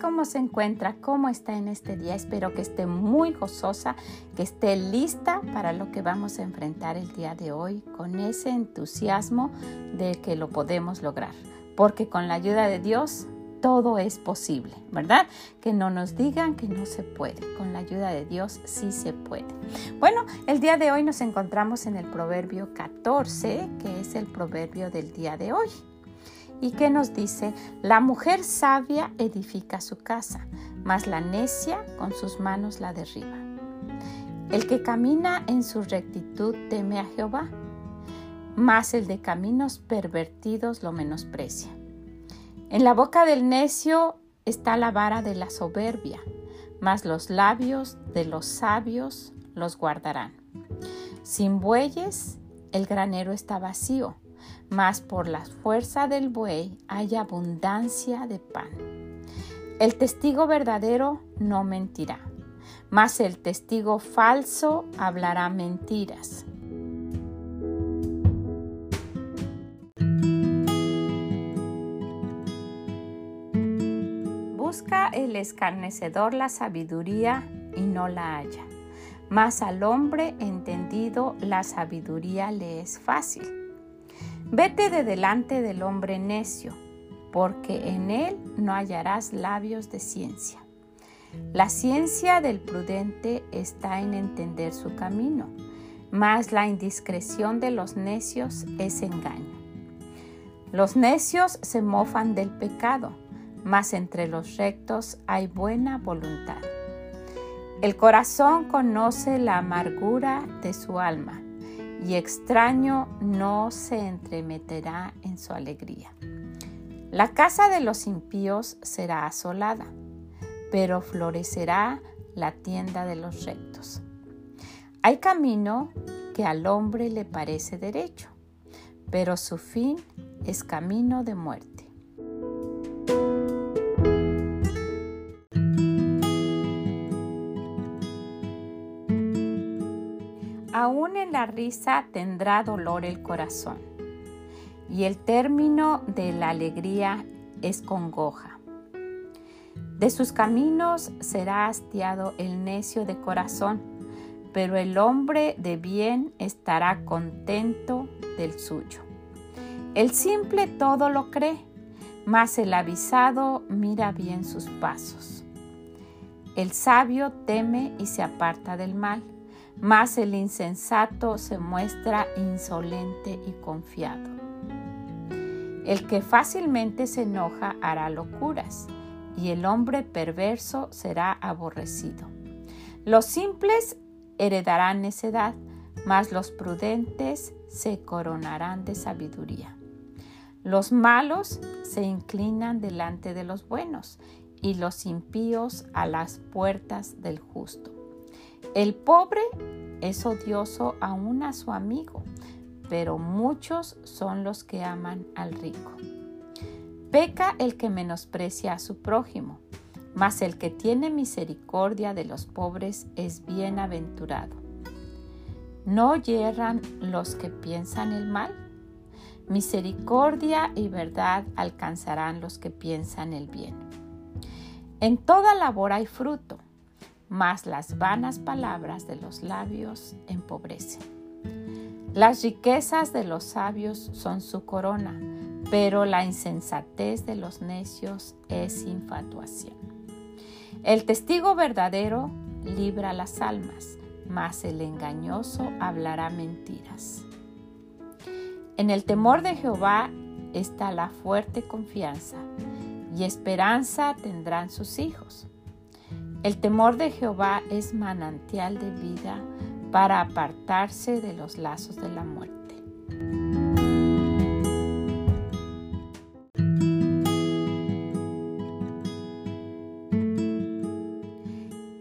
¿Cómo 0.00 0.24
se 0.24 0.38
encuentra? 0.38 0.96
¿Cómo 1.00 1.28
está 1.28 1.56
en 1.56 1.68
este 1.68 1.96
día? 1.96 2.14
Espero 2.14 2.54
que 2.54 2.62
esté 2.62 2.86
muy 2.86 3.32
gozosa, 3.32 3.96
que 4.34 4.42
esté 4.42 4.76
lista 4.76 5.40
para 5.52 5.72
lo 5.72 5.92
que 5.92 6.02
vamos 6.02 6.38
a 6.38 6.42
enfrentar 6.42 6.96
el 6.96 7.12
día 7.14 7.34
de 7.34 7.52
hoy 7.52 7.82
con 7.96 8.18
ese 8.18 8.50
entusiasmo 8.50 9.50
de 9.96 10.16
que 10.16 10.36
lo 10.36 10.48
podemos 10.48 11.02
lograr. 11.02 11.32
Porque 11.76 12.08
con 12.08 12.28
la 12.28 12.34
ayuda 12.34 12.68
de 12.68 12.78
Dios 12.78 13.26
todo 13.60 13.98
es 13.98 14.18
posible, 14.18 14.74
¿verdad? 14.92 15.26
Que 15.60 15.72
no 15.72 15.90
nos 15.90 16.16
digan 16.16 16.54
que 16.54 16.68
no 16.68 16.86
se 16.86 17.02
puede. 17.02 17.56
Con 17.56 17.72
la 17.72 17.80
ayuda 17.80 18.10
de 18.10 18.24
Dios 18.24 18.60
sí 18.64 18.92
se 18.92 19.12
puede. 19.12 19.46
Bueno, 19.98 20.24
el 20.46 20.60
día 20.60 20.76
de 20.76 20.92
hoy 20.92 21.02
nos 21.02 21.20
encontramos 21.20 21.86
en 21.86 21.96
el 21.96 22.06
Proverbio 22.06 22.72
14, 22.74 23.68
que 23.82 24.00
es 24.00 24.14
el 24.14 24.26
proverbio 24.26 24.90
del 24.90 25.12
día 25.12 25.36
de 25.36 25.52
hoy 25.52 25.68
y 26.60 26.70
que 26.72 26.90
nos 26.90 27.14
dice, 27.14 27.52
la 27.82 28.00
mujer 28.00 28.42
sabia 28.42 29.12
edifica 29.18 29.80
su 29.80 29.96
casa, 29.96 30.46
mas 30.84 31.06
la 31.06 31.20
necia 31.20 31.84
con 31.98 32.12
sus 32.12 32.40
manos 32.40 32.80
la 32.80 32.92
derriba. 32.92 33.36
El 34.50 34.66
que 34.66 34.82
camina 34.82 35.44
en 35.48 35.62
su 35.62 35.82
rectitud 35.82 36.54
teme 36.70 36.98
a 36.98 37.04
Jehová, 37.04 37.48
mas 38.54 38.94
el 38.94 39.06
de 39.06 39.20
caminos 39.20 39.78
pervertidos 39.78 40.82
lo 40.82 40.92
menosprecia. 40.92 41.70
En 42.70 42.84
la 42.84 42.94
boca 42.94 43.24
del 43.24 43.48
necio 43.48 44.16
está 44.44 44.76
la 44.76 44.90
vara 44.90 45.22
de 45.22 45.34
la 45.34 45.50
soberbia, 45.50 46.20
mas 46.80 47.04
los 47.04 47.30
labios 47.30 47.98
de 48.14 48.24
los 48.24 48.46
sabios 48.46 49.32
los 49.54 49.76
guardarán. 49.76 50.32
Sin 51.22 51.60
bueyes 51.60 52.38
el 52.72 52.86
granero 52.86 53.32
está 53.32 53.58
vacío 53.58 54.16
mas 54.70 55.00
por 55.00 55.28
la 55.28 55.44
fuerza 55.44 56.08
del 56.08 56.28
buey 56.28 56.76
hay 56.88 57.14
abundancia 57.14 58.26
de 58.26 58.38
pan. 58.38 58.68
El 59.78 59.96
testigo 59.96 60.46
verdadero 60.46 61.20
no 61.38 61.62
mentirá, 61.62 62.20
mas 62.90 63.20
el 63.20 63.38
testigo 63.38 63.98
falso 63.98 64.86
hablará 64.98 65.48
mentiras. 65.50 66.46
Busca 74.56 75.08
el 75.08 75.36
escarnecedor 75.36 76.34
la 76.34 76.48
sabiduría 76.48 77.48
y 77.76 77.82
no 77.82 78.08
la 78.08 78.38
halla, 78.38 78.64
mas 79.28 79.62
al 79.62 79.82
hombre 79.82 80.34
entendido 80.38 81.36
la 81.40 81.62
sabiduría 81.62 82.50
le 82.50 82.80
es 82.80 82.98
fácil. 82.98 83.65
Vete 84.52 84.90
de 84.90 85.02
delante 85.02 85.60
del 85.60 85.82
hombre 85.82 86.20
necio, 86.20 86.72
porque 87.32 87.88
en 87.88 88.12
él 88.12 88.38
no 88.56 88.72
hallarás 88.72 89.32
labios 89.32 89.90
de 89.90 89.98
ciencia. 89.98 90.60
La 91.52 91.68
ciencia 91.68 92.40
del 92.40 92.60
prudente 92.60 93.42
está 93.50 94.00
en 94.00 94.14
entender 94.14 94.72
su 94.72 94.94
camino, 94.94 95.48
mas 96.12 96.52
la 96.52 96.68
indiscreción 96.68 97.58
de 97.58 97.72
los 97.72 97.96
necios 97.96 98.66
es 98.78 99.02
engaño. 99.02 99.58
Los 100.70 100.94
necios 100.94 101.58
se 101.62 101.82
mofan 101.82 102.36
del 102.36 102.50
pecado, 102.50 103.16
mas 103.64 103.92
entre 103.94 104.28
los 104.28 104.56
rectos 104.58 105.18
hay 105.26 105.48
buena 105.48 105.98
voluntad. 105.98 106.62
El 107.82 107.96
corazón 107.96 108.68
conoce 108.68 109.40
la 109.40 109.58
amargura 109.58 110.46
de 110.62 110.72
su 110.72 111.00
alma 111.00 111.42
y 112.04 112.14
extraño 112.14 113.08
no 113.20 113.70
se 113.70 113.98
entremeterá 113.98 115.14
en 115.22 115.38
su 115.38 115.52
alegría. 115.52 116.12
La 117.10 117.28
casa 117.28 117.68
de 117.68 117.80
los 117.80 118.06
impíos 118.06 118.76
será 118.82 119.26
asolada, 119.26 119.86
pero 120.70 121.00
florecerá 121.00 122.02
la 122.34 122.52
tienda 122.52 123.04
de 123.04 123.16
los 123.16 123.44
rectos. 123.44 124.02
Hay 125.02 125.18
camino 125.18 125.90
que 126.34 126.44
al 126.44 126.66
hombre 126.66 127.10
le 127.10 127.24
parece 127.24 127.78
derecho, 127.78 128.28
pero 129.10 129.36
su 129.36 129.56
fin 129.56 129.96
es 130.44 130.64
camino 130.64 131.24
de 131.24 131.34
muerte. 131.34 131.75
La 141.36 141.44
risa 141.44 142.06
tendrá 142.12 142.62
dolor 142.62 143.04
el 143.04 143.22
corazón, 143.22 143.76
y 144.88 145.04
el 145.04 145.18
término 145.18 146.00
de 146.06 146.32
la 146.32 146.48
alegría 146.48 147.26
es 147.60 147.82
congoja. 147.82 148.58
De 149.98 150.08
sus 150.08 150.32
caminos 150.32 151.12
será 151.20 151.66
hastiado 151.66 152.32
el 152.38 152.64
necio 152.64 153.04
de 153.04 153.20
corazón, 153.20 153.82
pero 154.54 154.76
el 154.76 154.96
hombre 154.96 155.56
de 155.58 155.76
bien 155.76 156.32
estará 156.38 157.04
contento 157.04 158.08
del 158.38 158.58
suyo. 158.58 159.02
El 159.94 160.12
simple 160.12 160.66
todo 160.66 161.10
lo 161.10 161.30
cree, 161.30 161.58
mas 162.24 162.56
el 162.56 162.72
avisado 162.72 163.62
mira 163.68 164.10
bien 164.10 164.42
sus 164.42 164.64
pasos. 164.80 165.44
El 166.56 166.72
sabio 166.72 167.30
teme 167.44 167.92
y 167.98 168.06
se 168.06 168.22
aparta 168.22 168.78
del 168.78 168.94
mal 168.94 169.22
mas 169.80 170.18
el 170.18 170.34
insensato 170.34 171.38
se 171.38 171.58
muestra 171.58 172.26
insolente 172.36 173.38
y 173.46 173.52
confiado. 173.62 174.30
El 175.84 176.06
que 176.06 176.20
fácilmente 176.20 177.06
se 177.06 177.22
enoja 177.22 177.76
hará 177.80 178.10
locuras, 178.10 178.88
y 179.36 179.50
el 179.50 179.64
hombre 179.64 180.02
perverso 180.02 180.88
será 180.90 181.32
aborrecido. 181.32 182.26
Los 183.04 183.26
simples 183.26 183.96
heredarán 184.38 185.02
necedad, 185.02 185.54
mas 186.04 186.32
los 186.32 186.50
prudentes 186.50 187.54
se 187.68 188.00
coronarán 188.00 188.84
de 188.84 188.94
sabiduría. 188.94 189.76
Los 190.64 190.90
malos 190.90 191.60
se 191.84 192.02
inclinan 192.02 192.80
delante 192.80 193.34
de 193.34 193.44
los 193.44 193.68
buenos, 193.68 194.18
y 194.60 194.74
los 194.74 195.06
impíos 195.06 195.86
a 195.92 196.06
las 196.06 196.38
puertas 196.38 197.20
del 197.20 197.38
justo. 197.38 197.95
El 198.74 198.94
pobre 198.94 199.40
es 200.00 200.26
odioso 200.26 200.96
aún 201.00 201.42
a 201.42 201.52
su 201.52 201.72
amigo, 201.72 202.22
pero 202.88 203.18
muchos 203.18 203.96
son 204.04 204.44
los 204.44 204.64
que 204.64 204.84
aman 204.84 205.26
al 205.34 205.52
rico. 205.52 205.92
Peca 207.10 207.54
el 207.58 207.76
que 207.76 207.88
menosprecia 207.88 208.74
a 208.74 208.78
su 208.78 208.98
prójimo, 208.98 209.58
mas 210.14 210.42
el 210.42 210.58
que 210.58 210.70
tiene 210.70 211.10
misericordia 211.10 212.14
de 212.14 212.24
los 212.24 212.46
pobres 212.46 213.06
es 213.16 213.44
bienaventurado. 213.46 214.56
¿No 215.84 216.16
yerran 216.16 216.82
los 217.00 217.36
que 217.36 217.48
piensan 217.48 218.12
el 218.12 218.26
mal? 218.26 218.54
Misericordia 219.48 220.72
y 220.74 220.88
verdad 220.88 221.44
alcanzarán 221.54 222.40
los 222.40 222.58
que 222.58 222.70
piensan 222.70 223.32
el 223.32 223.46
bien. 223.46 223.74
En 225.00 225.16
toda 225.16 225.54
labor 225.54 225.92
hay 225.92 226.06
fruto 226.06 226.58
mas 227.28 227.66
las 227.66 227.98
vanas 227.98 228.38
palabras 228.38 229.06
de 229.06 229.16
los 229.16 229.42
labios 229.42 230.16
empobrecen. 230.26 231.02
Las 232.12 232.42
riquezas 232.42 233.12
de 233.12 233.24
los 233.24 233.44
sabios 233.44 234.10
son 234.12 234.40
su 234.40 234.64
corona, 234.64 235.20
pero 235.70 236.04
la 236.04 236.24
insensatez 236.24 237.26
de 237.26 237.34
los 237.34 237.60
necios 237.60 238.34
es 238.48 238.84
infatuación. 238.84 239.76
El 240.82 241.04
testigo 241.04 241.54
verdadero 241.54 242.30
libra 242.64 243.12
las 243.12 243.40
almas, 243.40 243.98
mas 244.28 244.64
el 244.64 244.80
engañoso 244.80 245.70
hablará 245.80 246.30
mentiras. 246.30 247.22
En 248.76 248.90
el 248.90 249.04
temor 249.04 249.42
de 249.42 249.56
Jehová 249.56 250.10
está 250.52 250.92
la 250.92 251.08
fuerte 251.08 251.66
confianza, 251.66 252.36
y 253.16 253.24
esperanza 253.24 254.14
tendrán 254.22 254.70
sus 254.70 254.98
hijos. 254.98 255.48
El 256.46 256.58
temor 256.58 256.96
de 256.96 257.10
Jehová 257.10 257.60
es 257.70 257.92
manantial 257.92 258.78
de 258.78 258.92
vida 258.92 259.42
para 259.90 260.20
apartarse 260.20 261.20
de 261.20 261.32
los 261.32 261.58
lazos 261.58 261.96
de 261.96 262.08
la 262.08 262.22
muerte. 262.22 262.76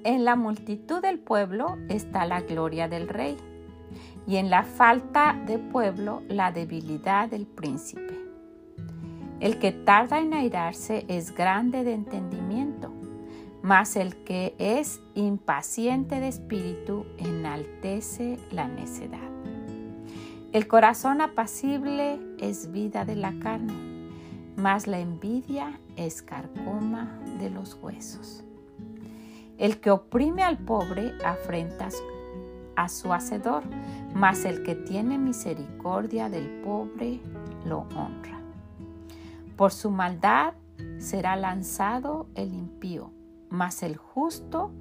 En 0.03 0.25
la 0.25 0.35
multitud 0.35 1.01
del 1.01 1.17
pueblo 1.17 1.79
está 1.89 2.27
la 2.27 2.41
gloria 2.41 2.87
del 2.87 3.07
rey, 3.07 3.37
y 4.27 4.35
en 4.35 4.51
la 4.51 4.61
falta 4.61 5.35
de 5.47 5.57
pueblo 5.57 6.21
la 6.27 6.51
debilidad 6.51 7.29
del 7.29 7.47
príncipe. 7.47 8.13
El 9.39 9.57
que 9.57 9.71
tarda 9.71 10.19
en 10.19 10.35
airarse 10.35 11.03
es 11.07 11.33
grande 11.33 11.83
de 11.83 11.93
entendimiento, 11.93 12.74
mas 13.65 13.95
el 13.95 14.15
que 14.17 14.53
es 14.59 15.01
impaciente 15.15 16.19
de 16.19 16.27
espíritu 16.27 17.07
enaltece 17.17 18.37
la 18.51 18.67
necedad. 18.67 19.31
El 20.53 20.67
corazón 20.67 21.19
apacible 21.19 22.19
es 22.37 22.71
vida 22.71 23.05
de 23.05 23.15
la 23.15 23.33
carne, 23.39 23.73
mas 24.55 24.85
la 24.85 24.99
envidia 24.99 25.79
es 25.95 26.21
carcoma 26.21 27.19
de 27.39 27.49
los 27.49 27.79
huesos. 27.81 28.43
El 29.57 29.79
que 29.79 29.89
oprime 29.89 30.43
al 30.43 30.59
pobre 30.59 31.13
afrenta 31.25 31.89
a 32.75 32.87
su 32.87 33.13
hacedor, 33.13 33.63
mas 34.13 34.45
el 34.45 34.61
que 34.61 34.75
tiene 34.75 35.17
misericordia 35.17 36.29
del 36.29 36.61
pobre 36.61 37.19
lo 37.65 37.79
honra. 37.95 38.39
Por 39.55 39.71
su 39.71 39.89
maldad 39.89 40.53
será 40.99 41.35
lanzado 41.35 42.27
el 42.35 42.53
impío, 42.53 43.14
mas 43.55 43.81
el 43.83 43.97
justo 43.97 44.71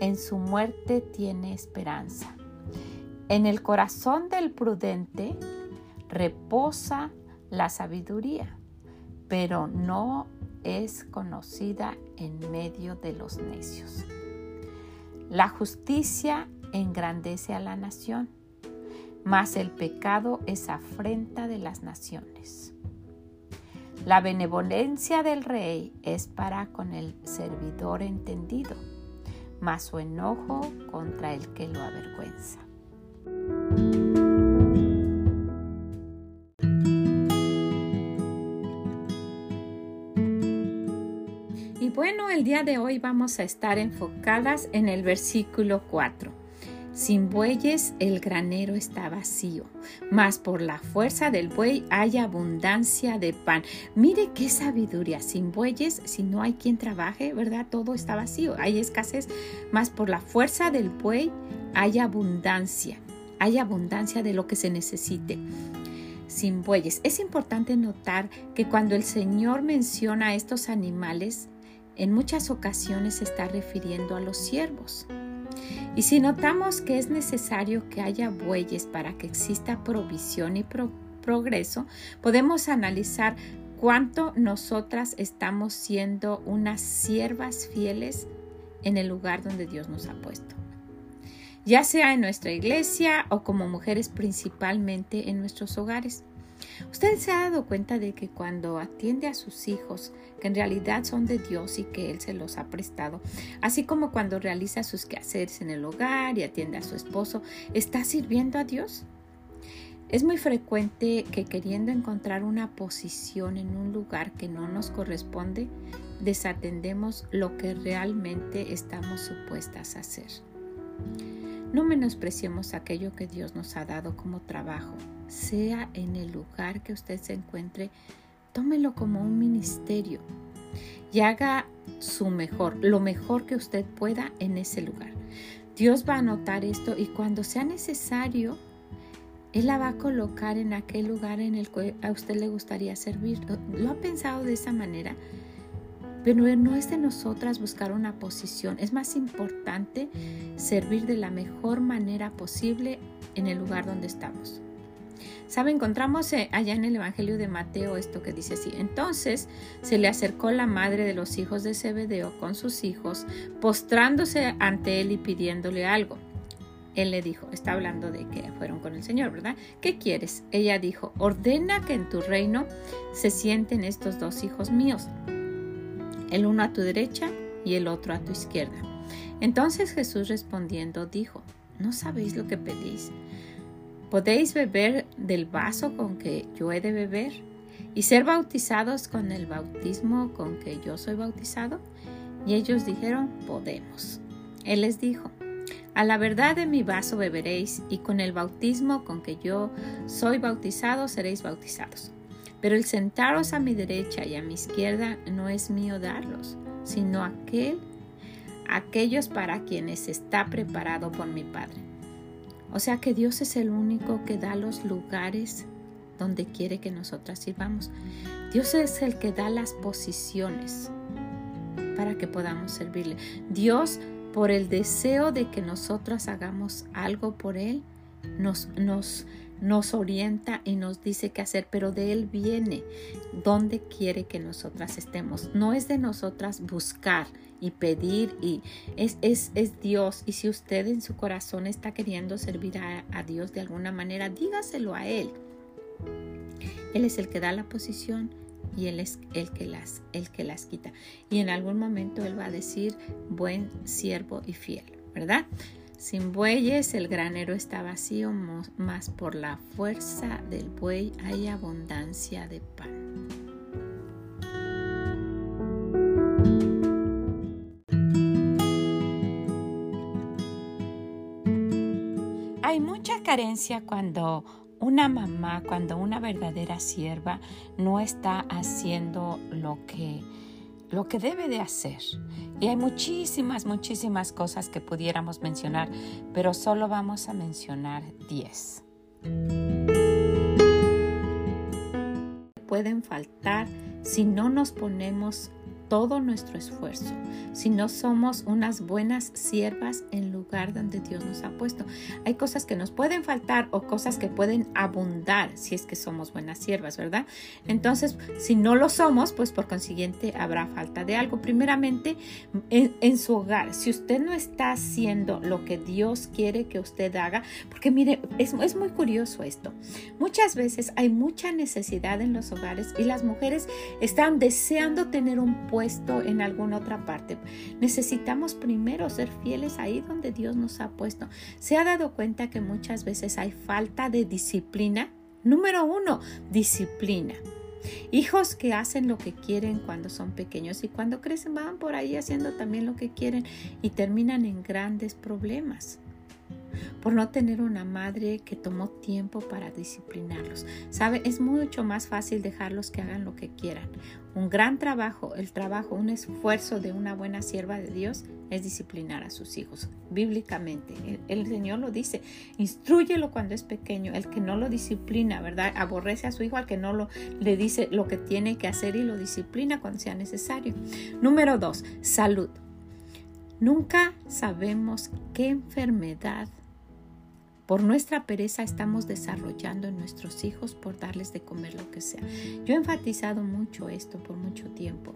en 0.00 0.16
su 0.16 0.38
muerte 0.38 1.00
tiene 1.00 1.52
esperanza. 1.52 2.34
En 3.28 3.46
el 3.46 3.62
corazón 3.62 4.28
del 4.28 4.50
prudente 4.50 5.36
reposa 6.08 7.10
la 7.50 7.68
sabiduría, 7.68 8.58
pero 9.28 9.66
no 9.68 10.26
es 10.64 11.04
conocida 11.04 11.96
en 12.16 12.50
medio 12.50 12.96
de 12.96 13.12
los 13.12 13.38
necios. 13.38 14.04
La 15.30 15.48
justicia 15.48 16.48
engrandece 16.72 17.54
a 17.54 17.60
la 17.60 17.76
nación, 17.76 18.28
mas 19.24 19.56
el 19.56 19.70
pecado 19.70 20.40
es 20.46 20.68
afrenta 20.68 21.48
de 21.48 21.58
las 21.58 21.82
naciones. 21.82 22.71
La 24.04 24.20
benevolencia 24.20 25.22
del 25.22 25.44
rey 25.44 25.92
es 26.02 26.26
para 26.26 26.66
con 26.66 26.92
el 26.92 27.14
servidor 27.22 28.02
entendido, 28.02 28.74
mas 29.60 29.84
su 29.84 30.00
enojo 30.00 30.72
contra 30.90 31.32
el 31.32 31.46
que 31.54 31.68
lo 31.68 31.80
avergüenza. 31.80 32.58
Y 41.80 41.90
bueno, 41.90 42.28
el 42.28 42.42
día 42.42 42.64
de 42.64 42.78
hoy 42.78 42.98
vamos 42.98 43.38
a 43.38 43.44
estar 43.44 43.78
enfocadas 43.78 44.68
en 44.72 44.88
el 44.88 45.04
versículo 45.04 45.82
4. 45.88 46.41
Sin 46.94 47.30
bueyes 47.30 47.94
el 48.00 48.20
granero 48.20 48.74
está 48.74 49.08
vacío, 49.08 49.64
mas 50.10 50.38
por 50.38 50.60
la 50.60 50.78
fuerza 50.78 51.30
del 51.30 51.48
buey 51.48 51.84
hay 51.88 52.18
abundancia 52.18 53.18
de 53.18 53.32
pan. 53.32 53.62
Mire 53.94 54.30
qué 54.34 54.50
sabiduría. 54.50 55.20
Sin 55.20 55.52
bueyes, 55.52 56.02
si 56.04 56.22
no 56.22 56.42
hay 56.42 56.52
quien 56.52 56.76
trabaje, 56.76 57.32
¿verdad? 57.32 57.66
Todo 57.70 57.94
está 57.94 58.14
vacío, 58.14 58.56
hay 58.58 58.78
escasez, 58.78 59.28
mas 59.72 59.88
por 59.88 60.10
la 60.10 60.20
fuerza 60.20 60.70
del 60.70 60.90
buey 60.90 61.32
hay 61.74 61.98
abundancia. 61.98 62.98
Hay 63.38 63.56
abundancia 63.56 64.22
de 64.22 64.34
lo 64.34 64.46
que 64.46 64.56
se 64.56 64.68
necesite 64.68 65.38
sin 66.32 66.62
bueyes. 66.62 67.00
Es 67.04 67.20
importante 67.20 67.76
notar 67.76 68.30
que 68.54 68.68
cuando 68.68 68.94
el 68.94 69.02
Señor 69.02 69.62
menciona 69.62 70.28
a 70.28 70.34
estos 70.34 70.68
animales, 70.68 71.48
en 71.96 72.12
muchas 72.12 72.50
ocasiones 72.50 73.16
se 73.16 73.24
está 73.24 73.48
refiriendo 73.48 74.16
a 74.16 74.20
los 74.20 74.38
siervos. 74.38 75.06
Y 75.96 76.02
si 76.02 76.20
notamos 76.20 76.80
que 76.80 76.98
es 76.98 77.08
necesario 77.08 77.88
que 77.88 78.00
haya 78.00 78.30
bueyes 78.30 78.86
para 78.86 79.12
que 79.18 79.26
exista 79.26 79.82
provisión 79.84 80.56
y 80.56 80.64
progreso, 81.22 81.86
podemos 82.20 82.68
analizar 82.68 83.36
cuánto 83.80 84.32
nosotras 84.36 85.14
estamos 85.18 85.72
siendo 85.72 86.42
unas 86.46 86.80
siervas 86.80 87.68
fieles 87.72 88.26
en 88.82 88.96
el 88.96 89.08
lugar 89.08 89.42
donde 89.42 89.66
Dios 89.66 89.88
nos 89.88 90.06
ha 90.06 90.14
puesto. 90.14 90.54
Ya 91.64 91.84
sea 91.84 92.12
en 92.12 92.20
nuestra 92.20 92.50
iglesia 92.50 93.26
o 93.28 93.44
como 93.44 93.68
mujeres 93.68 94.08
principalmente 94.08 95.30
en 95.30 95.38
nuestros 95.40 95.78
hogares. 95.78 96.24
Usted 96.90 97.16
se 97.18 97.32
ha 97.32 97.40
dado 97.42 97.66
cuenta 97.66 97.98
de 97.98 98.12
que 98.12 98.28
cuando 98.28 98.78
atiende 98.78 99.26
a 99.26 99.34
sus 99.34 99.68
hijos, 99.68 100.12
que 100.40 100.48
en 100.48 100.54
realidad 100.54 101.04
son 101.04 101.26
de 101.26 101.38
Dios 101.38 101.78
y 101.78 101.84
que 101.84 102.10
Él 102.10 102.20
se 102.20 102.34
los 102.34 102.58
ha 102.58 102.64
prestado, 102.66 103.20
así 103.60 103.84
como 103.84 104.10
cuando 104.10 104.38
realiza 104.38 104.82
sus 104.82 105.06
quehaceres 105.06 105.60
en 105.60 105.70
el 105.70 105.84
hogar 105.84 106.38
y 106.38 106.42
atiende 106.42 106.78
a 106.78 106.82
su 106.82 106.94
esposo, 106.94 107.42
¿está 107.74 108.04
sirviendo 108.04 108.58
a 108.58 108.64
Dios? 108.64 109.04
Es 110.08 110.24
muy 110.24 110.36
frecuente 110.36 111.24
que 111.32 111.46
queriendo 111.46 111.90
encontrar 111.90 112.42
una 112.44 112.70
posición 112.76 113.56
en 113.56 113.76
un 113.76 113.94
lugar 113.94 114.32
que 114.32 114.46
no 114.46 114.68
nos 114.68 114.90
corresponde, 114.90 115.68
desatendemos 116.20 117.24
lo 117.30 117.56
que 117.56 117.74
realmente 117.74 118.74
estamos 118.74 119.22
supuestas 119.22 119.96
a 119.96 120.00
hacer. 120.00 120.26
No 121.72 121.84
menospreciemos 121.84 122.74
aquello 122.74 123.14
que 123.16 123.26
Dios 123.26 123.54
nos 123.54 123.76
ha 123.76 123.86
dado 123.86 124.14
como 124.14 124.40
trabajo, 124.40 124.94
sea 125.28 125.88
en 125.94 126.16
el 126.16 126.30
lugar 126.30 126.82
que 126.82 126.92
usted 126.92 127.18
se 127.18 127.32
encuentre, 127.32 127.88
tómelo 128.52 128.94
como 128.94 129.22
un 129.22 129.38
ministerio 129.38 130.20
y 131.12 131.20
haga 131.20 131.66
su 131.98 132.28
mejor, 132.28 132.76
lo 132.82 133.00
mejor 133.00 133.46
que 133.46 133.56
usted 133.56 133.84
pueda 133.84 134.32
en 134.38 134.58
ese 134.58 134.82
lugar. 134.82 135.12
Dios 135.74 136.04
va 136.06 136.16
a 136.16 136.22
notar 136.22 136.64
esto 136.64 136.94
y 136.98 137.06
cuando 137.06 137.42
sea 137.42 137.64
necesario, 137.64 138.58
Él 139.54 139.66
la 139.66 139.78
va 139.78 139.88
a 139.88 139.96
colocar 139.96 140.58
en 140.58 140.74
aquel 140.74 141.06
lugar 141.06 141.40
en 141.40 141.54
el 141.54 141.70
que 141.70 141.94
a 142.02 142.10
usted 142.10 142.36
le 142.36 142.48
gustaría 142.48 142.96
servir. 142.96 143.40
¿Lo 143.72 143.90
ha 143.90 143.94
pensado 143.94 144.44
de 144.44 144.52
esa 144.52 144.72
manera? 144.72 145.16
Pero 146.24 146.56
no 146.56 146.76
es 146.76 146.90
de 146.90 146.98
nosotras 146.98 147.58
buscar 147.58 147.92
una 147.92 148.14
posición, 148.18 148.76
es 148.78 148.92
más 148.92 149.16
importante 149.16 150.08
servir 150.56 151.06
de 151.06 151.16
la 151.16 151.30
mejor 151.30 151.80
manera 151.80 152.30
posible 152.30 152.98
en 153.34 153.46
el 153.48 153.58
lugar 153.58 153.86
donde 153.86 154.06
estamos. 154.06 154.60
Sabe, 155.48 155.70
encontramos 155.70 156.32
eh, 156.32 156.48
allá 156.52 156.74
en 156.74 156.84
el 156.84 156.96
Evangelio 156.96 157.36
de 157.36 157.46
Mateo 157.46 157.98
esto 157.98 158.22
que 158.22 158.32
dice 158.32 158.54
así. 158.54 158.72
Entonces 158.78 159.48
se 159.82 159.98
le 159.98 160.08
acercó 160.08 160.50
la 160.50 160.66
madre 160.66 161.04
de 161.04 161.12
los 161.12 161.36
hijos 161.36 161.62
de 161.62 161.74
Zebedeo 161.74 162.38
con 162.40 162.54
sus 162.54 162.84
hijos, 162.84 163.26
postrándose 163.60 164.54
ante 164.60 165.02
él 165.02 165.12
y 165.12 165.18
pidiéndole 165.18 165.84
algo. 165.84 166.16
Él 166.94 167.10
le 167.10 167.20
dijo, 167.20 167.48
está 167.52 167.72
hablando 167.72 168.10
de 168.10 168.26
que 168.28 168.50
fueron 168.52 168.80
con 168.80 168.94
el 168.94 169.02
Señor, 169.02 169.30
¿verdad? 169.30 169.56
¿Qué 169.80 169.98
quieres? 169.98 170.42
Ella 170.52 170.78
dijo, 170.78 171.12
ordena 171.18 171.84
que 171.84 171.94
en 171.94 172.08
tu 172.08 172.20
reino 172.22 172.66
se 173.12 173.30
sienten 173.30 173.84
estos 173.84 174.18
dos 174.18 174.44
hijos 174.44 174.70
míos 174.70 175.08
el 176.32 176.46
uno 176.46 176.62
a 176.64 176.72
tu 176.72 176.80
derecha 176.80 177.30
y 177.64 177.74
el 177.74 177.86
otro 177.86 178.14
a 178.14 178.18
tu 178.18 178.32
izquierda. 178.32 178.82
Entonces 179.40 179.92
Jesús 179.92 180.28
respondiendo 180.28 181.06
dijo, 181.06 181.42
¿no 181.78 181.92
sabéis 181.92 182.34
lo 182.34 182.48
que 182.48 182.56
pedís? 182.56 183.12
¿Podéis 184.10 184.54
beber 184.54 185.06
del 185.16 185.44
vaso 185.46 185.96
con 185.96 186.16
que 186.16 186.46
yo 186.58 186.72
he 186.72 186.80
de 186.80 186.92
beber 186.92 187.32
y 187.94 188.02
ser 188.02 188.24
bautizados 188.24 189.08
con 189.08 189.30
el 189.30 189.46
bautismo 189.46 190.32
con 190.32 190.58
que 190.58 190.80
yo 190.84 190.96
soy 190.96 191.14
bautizado? 191.14 191.80
Y 192.46 192.54
ellos 192.54 192.86
dijeron, 192.86 193.28
podemos. 193.46 194.20
Él 194.64 194.80
les 194.80 195.00
dijo, 195.00 195.30
a 195.94 196.04
la 196.04 196.16
verdad 196.16 196.56
de 196.56 196.66
mi 196.66 196.82
vaso 196.82 197.16
beberéis 197.16 197.82
y 197.90 197.98
con 197.98 198.20
el 198.20 198.32
bautismo 198.32 199.04
con 199.04 199.22
que 199.22 199.36
yo 199.36 199.70
soy 200.06 200.38
bautizado 200.38 201.08
seréis 201.08 201.42
bautizados 201.42 202.12
pero 202.62 202.76
el 202.76 202.84
sentaros 202.84 203.52
a 203.52 203.60
mi 203.60 203.74
derecha 203.74 204.24
y 204.24 204.36
a 204.36 204.42
mi 204.42 204.54
izquierda 204.54 205.18
no 205.30 205.50
es 205.50 205.68
mío 205.68 205.98
darlos, 205.98 206.56
sino 206.84 207.22
aquel, 207.24 207.78
aquellos 208.70 209.28
para 209.28 209.64
quienes 209.64 210.08
está 210.08 210.46
preparado 210.46 211.12
por 211.12 211.26
mi 211.26 211.44
Padre. 211.44 211.76
O 212.72 212.78
sea 212.78 212.98
que 212.98 213.12
Dios 213.12 213.42
es 213.42 213.56
el 213.56 213.68
único 213.68 214.24
que 214.24 214.38
da 214.38 214.54
los 214.56 214.84
lugares 214.84 215.66
donde 216.18 216.46
quiere 216.46 216.78
que 216.78 216.90
nosotras 216.90 217.40
sirvamos. 217.40 217.90
Dios 218.52 218.74
es 218.74 219.02
el 219.02 219.18
que 219.18 219.32
da 219.32 219.50
las 219.50 219.72
posiciones 219.74 220.90
para 221.96 222.16
que 222.16 222.26
podamos 222.26 222.72
servirle. 222.72 223.16
Dios, 223.50 223.98
por 224.32 224.50
el 224.50 224.68
deseo 224.68 225.32
de 225.32 225.50
que 225.50 225.60
nosotras 225.60 226.28
hagamos 226.28 226.86
algo 226.94 227.36
por 227.36 227.56
Él, 227.56 227.82
nos, 228.38 228.68
nos, 228.78 229.26
nos 229.62 229.94
orienta 229.94 230.60
y 230.64 230.76
nos 230.76 231.02
dice 231.02 231.30
qué 231.30 231.40
hacer, 231.40 231.66
pero 231.70 231.92
de 231.92 232.12
Él 232.12 232.26
viene 232.26 232.82
donde 233.44 233.80
quiere 233.80 234.24
que 234.24 234.40
nosotras 234.40 234.98
estemos. 234.98 235.50
No 235.54 235.72
es 235.72 235.88
de 235.88 235.96
nosotras 235.96 236.60
buscar 236.60 237.26
y 237.60 237.70
pedir 237.70 238.36
y 238.42 238.60
es, 238.96 239.16
es, 239.22 239.52
es 239.54 239.80
Dios. 239.80 240.24
Y 240.26 240.32
si 240.32 240.48
usted 240.48 240.86
en 240.88 241.00
su 241.00 241.16
corazón 241.16 241.66
está 241.66 241.94
queriendo 241.94 242.36
servir 242.36 242.78
a, 242.78 243.04
a 243.12 243.22
Dios 243.22 243.52
de 243.52 243.60
alguna 243.60 243.92
manera, 243.92 244.28
dígaselo 244.28 244.94
a 244.94 245.06
Él. 245.06 245.30
Él 246.92 247.04
es 247.04 247.16
el 247.18 247.28
que 247.28 247.40
da 247.40 247.52
la 247.52 247.64
posición 247.64 248.34
y 248.76 248.86
Él 248.86 249.00
es 249.00 249.18
el 249.32 249.50
que 249.52 249.66
las, 249.66 250.02
el 250.12 250.28
que 250.30 250.44
las 250.44 250.66
quita. 250.66 250.92
Y 251.30 251.38
en 251.38 251.48
algún 251.48 251.78
momento 251.78 252.24
Él 252.24 252.38
va 252.38 252.46
a 252.46 252.50
decir, 252.50 252.96
buen 253.30 253.70
siervo 253.84 254.42
y 254.44 254.54
fiel. 254.54 255.02
¿verdad? 255.14 255.46
Sin 256.02 256.32
bueyes 256.32 256.94
el 256.94 257.06
granero 257.06 257.54
está 257.54 257.80
vacío, 257.80 258.32
más 258.76 259.08
por 259.08 259.36
la 259.36 259.58
fuerza 259.76 260.40
del 260.50 260.68
buey 260.68 261.12
hay 261.22 261.46
abundancia 261.46 262.48
de 262.48 262.60
pan. 262.60 263.28
Hay 272.64 272.80
mucha 272.80 273.22
carencia 273.22 273.82
cuando 273.86 274.44
una 274.80 275.08
mamá, 275.08 275.62
cuando 275.62 275.96
una 275.98 276.18
verdadera 276.18 276.80
sierva 276.80 277.38
no 277.78 278.00
está 278.00 278.40
haciendo 278.48 279.38
lo 279.52 279.78
que 279.86 280.20
lo 280.92 281.08
que 281.08 281.18
debe 281.18 281.48
de 281.48 281.60
hacer. 281.60 282.00
Y 282.60 282.68
hay 282.68 282.76
muchísimas, 282.76 283.66
muchísimas 283.66 284.32
cosas 284.32 284.68
que 284.68 284.80
pudiéramos 284.80 285.40
mencionar, 285.40 285.90
pero 286.32 286.54
solo 286.54 286.86
vamos 286.86 287.28
a 287.28 287.32
mencionar 287.32 288.04
10. 288.28 288.84
Pueden 292.68 293.02
faltar 293.02 293.66
si 294.02 294.24
no 294.24 294.48
nos 294.48 294.72
ponemos 294.72 295.50
todo 295.92 296.20
nuestro 296.20 296.56
esfuerzo, 296.56 297.12
si 297.52 297.68
no 297.68 297.90
somos 297.90 298.44
unas 298.46 298.80
buenas 298.80 299.30
siervas 299.34 300.04
en 300.10 300.32
lugar 300.32 300.72
donde 300.72 301.00
Dios 301.00 301.22
nos 301.22 301.42
ha 301.42 301.50
puesto. 301.50 301.84
Hay 302.24 302.36
cosas 302.36 302.64
que 302.64 302.76
nos 302.76 302.90
pueden 302.90 303.24
faltar 303.24 303.68
o 303.72 303.82
cosas 303.82 304.16
que 304.16 304.28
pueden 304.28 304.68
abundar 304.74 305.50
si 305.54 305.74
es 305.74 305.84
que 305.84 305.94
somos 305.94 306.32
buenas 306.32 306.56
siervas, 306.56 306.96
¿verdad? 306.96 307.26
Entonces, 307.66 308.16
si 308.38 308.56
no 308.56 308.74
lo 308.74 308.88
somos, 308.88 309.34
pues 309.34 309.52
por 309.52 309.68
consiguiente 309.68 310.32
habrá 310.34 310.66
falta 310.68 311.04
de 311.04 311.14
algo. 311.14 311.42
Primeramente, 311.42 312.16
en, 312.70 313.18
su 313.18 313.34
hogar, 313.34 313.74
si 313.74 313.90
usted 313.90 314.18
no 314.18 314.32
está 314.32 314.72
haciendo 314.72 315.40
lo 315.40 315.66
que 315.66 315.76
Dios 315.76 316.30
quiere 316.34 316.68
que 316.68 316.80
usted 316.80 317.14
haga, 317.16 317.42
porque 317.68 317.90
mire, 317.90 318.22
es, 318.38 318.54
es 318.54 318.76
muy 318.76 318.88
curioso 318.88 319.42
esto. 319.42 319.74
Muchas 320.18 320.54
veces 320.54 320.94
hay 320.96 321.10
mucha 321.10 321.52
necesidad 321.52 322.22
en 322.22 322.32
los 322.32 322.50
hogares 322.50 322.94
y 322.98 323.02
las 323.02 323.24
mujeres 323.24 323.68
están 324.00 324.38
deseando 324.38 325.08
tener 325.08 325.38
un 325.38 325.68
puesto 325.82 326.22
en 326.22 326.40
alguna 326.40 326.76
otra 326.76 327.04
parte. 327.04 327.38
Necesitamos 327.80 328.54
primero 328.54 329.10
ser 329.10 329.28
fieles 329.42 329.80
ahí 329.80 330.00
donde 330.00 330.30
Dios 330.30 330.54
nos 330.54 330.78
ha 330.78 330.90
puesto. 330.90 331.28
¿Se 331.58 331.76
ha 331.76 331.82
dado 331.82 332.12
cuenta 332.12 332.50
que 332.50 332.60
muchas 332.60 333.04
veces 333.04 333.36
hay 333.36 333.50
falta 333.50 334.08
de 334.08 334.24
disciplina? 334.24 335.12
Número 335.42 335.84
uno, 335.84 336.20
disciplina. 336.52 337.34
Hijos 338.12 338.54
que 338.54 338.74
hacen 338.74 339.08
lo 339.08 339.18
que 339.18 339.32
quieren 339.32 339.80
cuando 339.84 340.08
son 340.08 340.30
pequeños 340.30 340.84
y 340.84 340.88
cuando 340.88 341.20
crecen 341.20 341.54
van 341.54 341.78
por 341.78 341.96
ahí 341.96 342.14
haciendo 342.14 342.52
también 342.52 342.86
lo 342.86 342.94
que 342.94 343.10
quieren 343.10 343.44
y 343.82 343.90
terminan 343.90 344.44
en 344.44 344.62
grandes 344.62 345.16
problemas 345.16 345.98
por 347.02 347.12
no 347.12 347.28
tener 347.28 347.60
una 347.60 347.84
madre 347.84 348.40
que 348.40 348.56
tomó 348.56 348.88
tiempo 348.88 349.40
para 349.40 349.70
disciplinarlos. 349.70 350.66
Sabe, 350.90 351.22
es 351.24 351.40
mucho 351.40 351.84
más 351.84 352.06
fácil 352.06 352.42
dejarlos 352.42 352.90
que 352.90 353.02
hagan 353.02 353.24
lo 353.24 353.36
que 353.36 353.50
quieran. 353.50 353.88
Un 354.34 354.48
gran 354.48 354.78
trabajo, 354.78 355.34
el 355.34 355.52
trabajo, 355.52 355.94
un 355.94 356.08
esfuerzo 356.08 356.80
de 356.80 356.92
una 356.92 357.14
buena 357.14 357.42
sierva 357.42 357.78
de 357.78 357.88
Dios 357.88 358.24
es 358.48 358.62
disciplinar 358.62 359.24
a 359.24 359.30
sus 359.30 359.58
hijos, 359.58 359.88
bíblicamente. 360.10 360.94
El, 361.28 361.46
Señor 361.46 361.78
lo 361.78 361.90
dice, 361.90 362.22
instruyelo 362.56 363.30
cuando 363.30 363.54
es 363.54 363.62
pequeño, 363.62 364.14
el 364.14 364.28
que 364.28 364.40
no 364.40 364.56
lo 364.56 364.70
disciplina, 364.70 365.42
¿verdad? 365.42 365.72
Aborrece 365.76 366.26
a 366.26 366.32
su 366.32 366.42
hijo 366.42 366.56
al 366.56 366.66
que 366.66 366.78
no 366.78 366.94
lo, 366.94 367.08
le 367.40 367.56
dice 367.56 367.88
lo 367.90 368.08
que 368.08 368.16
tiene 368.16 368.56
que 368.56 368.68
hacer 368.68 368.96
y 368.96 369.02
lo 369.02 369.18
disciplina 369.18 369.80
cuando 369.80 369.98
sea 369.98 370.14
necesario. 370.14 370.74
Número 371.20 371.58
dos, 371.58 371.84
salud. 372.00 372.48
Nunca 373.60 374.14
sabemos 374.28 375.10
qué 375.34 375.48
enfermedad 375.48 376.48
por 377.72 377.82
nuestra 377.82 378.26
pereza 378.26 378.62
estamos 378.62 379.06
desarrollando 379.06 379.88
en 379.88 379.96
nuestros 379.96 380.44
hijos 380.44 380.74
por 380.74 380.98
darles 380.98 381.32
de 381.32 381.40
comer 381.40 381.72
lo 381.72 381.90
que 381.90 382.02
sea. 382.02 382.20
Yo 382.66 382.74
he 382.74 382.76
enfatizado 382.76 383.42
mucho 383.42 383.88
esto 383.88 384.22
por 384.22 384.36
mucho 384.36 384.68
tiempo. 384.72 385.14